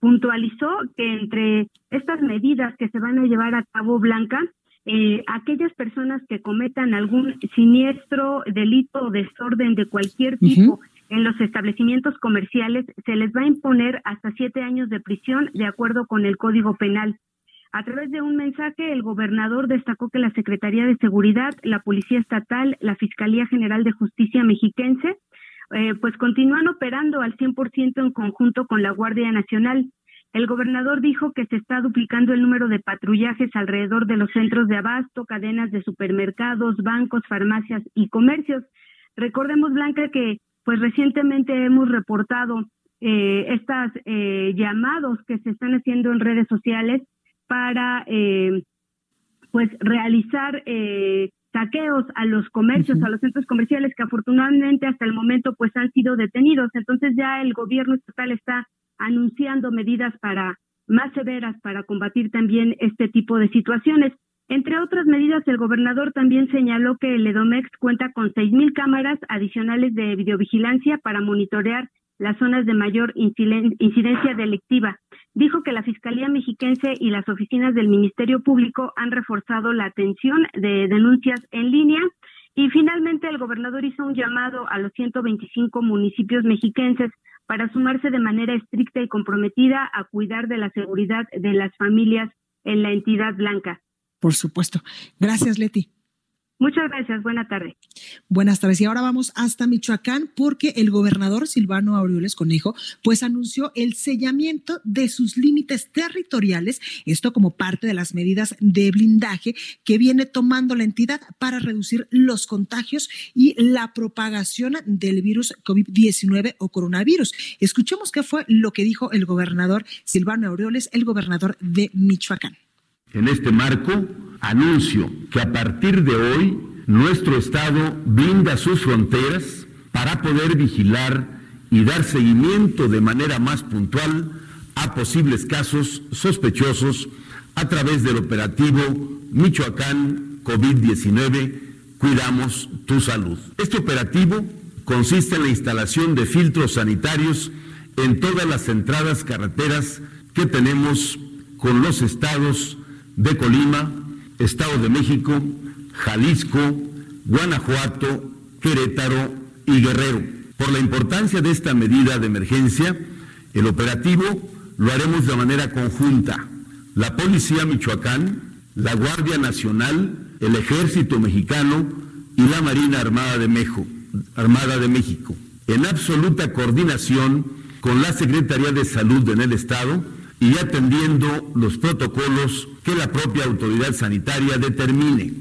[0.00, 4.40] Puntualizó que entre estas medidas que se van a llevar a cabo, Blanca,
[4.86, 11.40] eh, aquellas personas que cometan algún siniestro, delito o desorden de cualquier tipo en los
[11.40, 16.26] establecimientos comerciales, se les va a imponer hasta siete años de prisión de acuerdo con
[16.26, 17.18] el Código Penal.
[17.76, 22.20] A través de un mensaje, el gobernador destacó que la Secretaría de Seguridad, la Policía
[22.20, 25.16] Estatal, la Fiscalía General de Justicia Mexiquense,
[25.74, 29.90] eh, pues continúan operando al 100% en conjunto con la Guardia Nacional.
[30.32, 34.68] El gobernador dijo que se está duplicando el número de patrullajes alrededor de los centros
[34.68, 38.62] de abasto, cadenas de supermercados, bancos, farmacias y comercios.
[39.16, 42.66] Recordemos, Blanca, que pues recientemente hemos reportado
[43.00, 47.02] eh, estas eh, llamados que se están haciendo en redes sociales
[47.46, 48.62] para eh,
[49.50, 55.14] pues realizar eh, saqueos a los comercios, a los centros comerciales que afortunadamente hasta el
[55.14, 56.70] momento pues han sido detenidos.
[56.74, 58.66] Entonces ya el gobierno estatal está
[58.98, 64.12] anunciando medidas para más severas para combatir también este tipo de situaciones.
[64.48, 69.18] Entre otras medidas, el gobernador también señaló que el EDOMEX cuenta con seis mil cámaras
[69.28, 71.88] adicionales de videovigilancia para monitorear
[72.18, 74.98] las zonas de mayor incidencia delictiva.
[75.34, 80.46] Dijo que la Fiscalía Mexiquense y las oficinas del Ministerio Público han reforzado la atención
[80.54, 82.00] de denuncias en línea.
[82.54, 87.10] Y finalmente el gobernador hizo un llamado a los 125 municipios mexiquenses
[87.46, 92.30] para sumarse de manera estricta y comprometida a cuidar de la seguridad de las familias
[92.62, 93.80] en la entidad blanca.
[94.20, 94.80] Por supuesto.
[95.18, 95.90] Gracias, Leti.
[96.60, 97.76] Muchas gracias, buena tarde.
[98.28, 98.80] Buenas tardes.
[98.80, 104.80] Y ahora vamos hasta Michoacán porque el gobernador Silvano Aureoles Conejo pues anunció el sellamiento
[104.84, 110.76] de sus límites territoriales, esto como parte de las medidas de blindaje que viene tomando
[110.76, 117.32] la entidad para reducir los contagios y la propagación del virus COVID-19 o coronavirus.
[117.58, 122.56] Escuchemos qué fue lo que dijo el gobernador Silvano Aureoles, el gobernador de Michoacán.
[123.12, 124.08] En este marco,
[124.48, 131.26] anuncio que a partir de hoy nuestro Estado blinda sus fronteras para poder vigilar
[131.70, 134.32] y dar seguimiento de manera más puntual
[134.74, 137.08] a posibles casos sospechosos
[137.54, 138.80] a través del operativo
[139.30, 141.64] Michoacán COVID-19
[142.04, 143.38] Cuidamos tu salud.
[143.56, 144.44] Este operativo
[144.84, 147.50] consiste en la instalación de filtros sanitarios
[147.96, 150.02] en todas las entradas carreteras
[150.34, 151.18] que tenemos
[151.56, 152.76] con los estados
[153.16, 153.90] de Colima,
[154.38, 155.42] Estado de México,
[155.92, 156.58] Jalisco,
[157.24, 158.30] Guanajuato,
[158.60, 159.34] Querétaro
[159.66, 160.22] y Guerrero.
[160.56, 162.96] Por la importancia de esta medida de emergencia,
[163.52, 164.24] el operativo
[164.76, 166.48] lo haremos de manera conjunta.
[166.94, 168.42] La Policía Michoacán,
[168.74, 171.86] la Guardia Nacional, el Ejército Mexicano
[172.36, 173.66] y la Marina Armada de,
[174.36, 175.34] Armada de México,
[175.66, 177.46] en absoluta coordinación
[177.80, 180.04] con la Secretaría de Salud en el Estado
[180.44, 185.32] y atendiendo los protocolos que la propia autoridad sanitaria determine.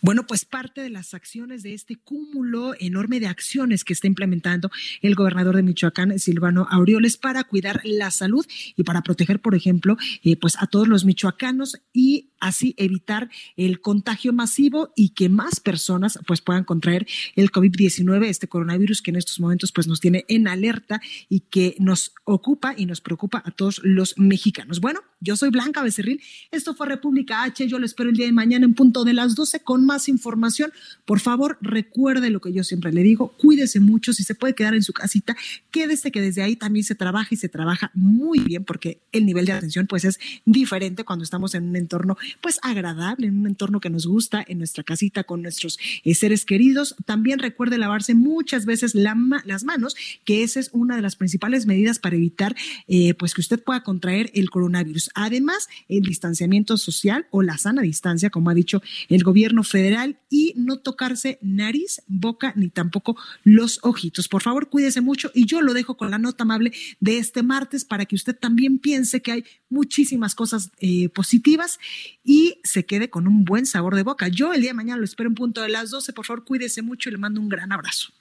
[0.00, 4.68] Bueno, pues parte de las acciones de este cúmulo enorme de acciones que está implementando
[5.00, 8.44] el gobernador de Michoacán, Silvano Aureoles, para cuidar la salud
[8.76, 13.80] y para proteger, por ejemplo, eh, pues a todos los michoacanos y así evitar el
[13.80, 19.16] contagio masivo y que más personas pues puedan contraer el COVID-19, este coronavirus que en
[19.16, 23.52] estos momentos pues nos tiene en alerta y que nos ocupa y nos preocupa a
[23.52, 24.80] todos los mexicanos.
[24.80, 26.20] Bueno, yo soy Blanca Becerril,
[26.50, 29.36] esto fue República H, yo lo espero el día de mañana en punto de las
[29.36, 30.72] 12 con más información.
[31.04, 34.74] Por favor, recuerde lo que yo siempre le digo, cuídese mucho, si se puede quedar
[34.74, 35.36] en su casita,
[35.70, 39.46] quédese que desde ahí también se trabaja y se trabaja muy bien porque el nivel
[39.46, 43.80] de atención pues es diferente cuando estamos en un entorno pues agradable, en un entorno
[43.80, 46.94] que nos gusta, en nuestra casita con nuestros eh, seres queridos.
[47.04, 51.98] También recuerde lavarse muchas veces las manos, que esa es una de las principales medidas
[51.98, 52.54] para evitar
[52.88, 55.10] eh, pues que usted pueda contraer el coronavirus.
[55.14, 60.54] Además, el distanciamiento social o la sana distancia, como ha dicho el gobierno federal, y
[60.56, 64.28] no tocarse nariz, boca ni tampoco los ojitos.
[64.28, 67.84] Por favor, cuídese mucho y yo lo dejo con la nota amable de este martes
[67.84, 71.78] para que usted también piense que hay muchísimas cosas eh, positivas
[72.24, 74.28] y se quede con un buen sabor de boca.
[74.28, 76.12] Yo el día de mañana lo espero en punto de las 12.
[76.12, 78.12] Por favor, cuídese mucho y le mando un gran abrazo.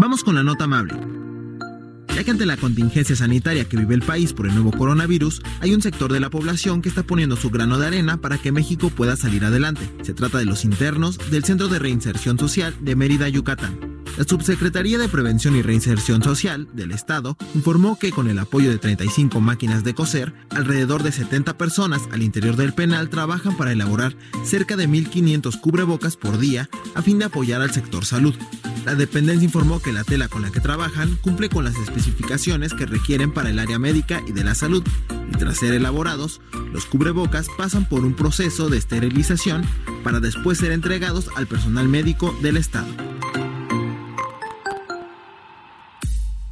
[0.00, 0.94] Vamos con la nota amable.
[2.14, 5.74] Ya que ante la contingencia sanitaria que vive el país por el nuevo coronavirus, hay
[5.74, 8.88] un sector de la población que está poniendo su grano de arena para que México
[8.90, 9.90] pueda salir adelante.
[10.02, 13.93] Se trata de los internos del Centro de Reinserción Social de Mérida, Yucatán.
[14.16, 18.78] La Subsecretaría de Prevención y Reinserción Social del Estado informó que con el apoyo de
[18.78, 24.16] 35 máquinas de coser, alrededor de 70 personas al interior del penal trabajan para elaborar
[24.44, 28.34] cerca de 1.500 cubrebocas por día a fin de apoyar al sector salud.
[28.84, 32.86] La dependencia informó que la tela con la que trabajan cumple con las especificaciones que
[32.86, 34.84] requieren para el área médica y de la salud,
[35.32, 36.40] y tras ser elaborados,
[36.72, 39.64] los cubrebocas pasan por un proceso de esterilización
[40.04, 42.86] para después ser entregados al personal médico del Estado.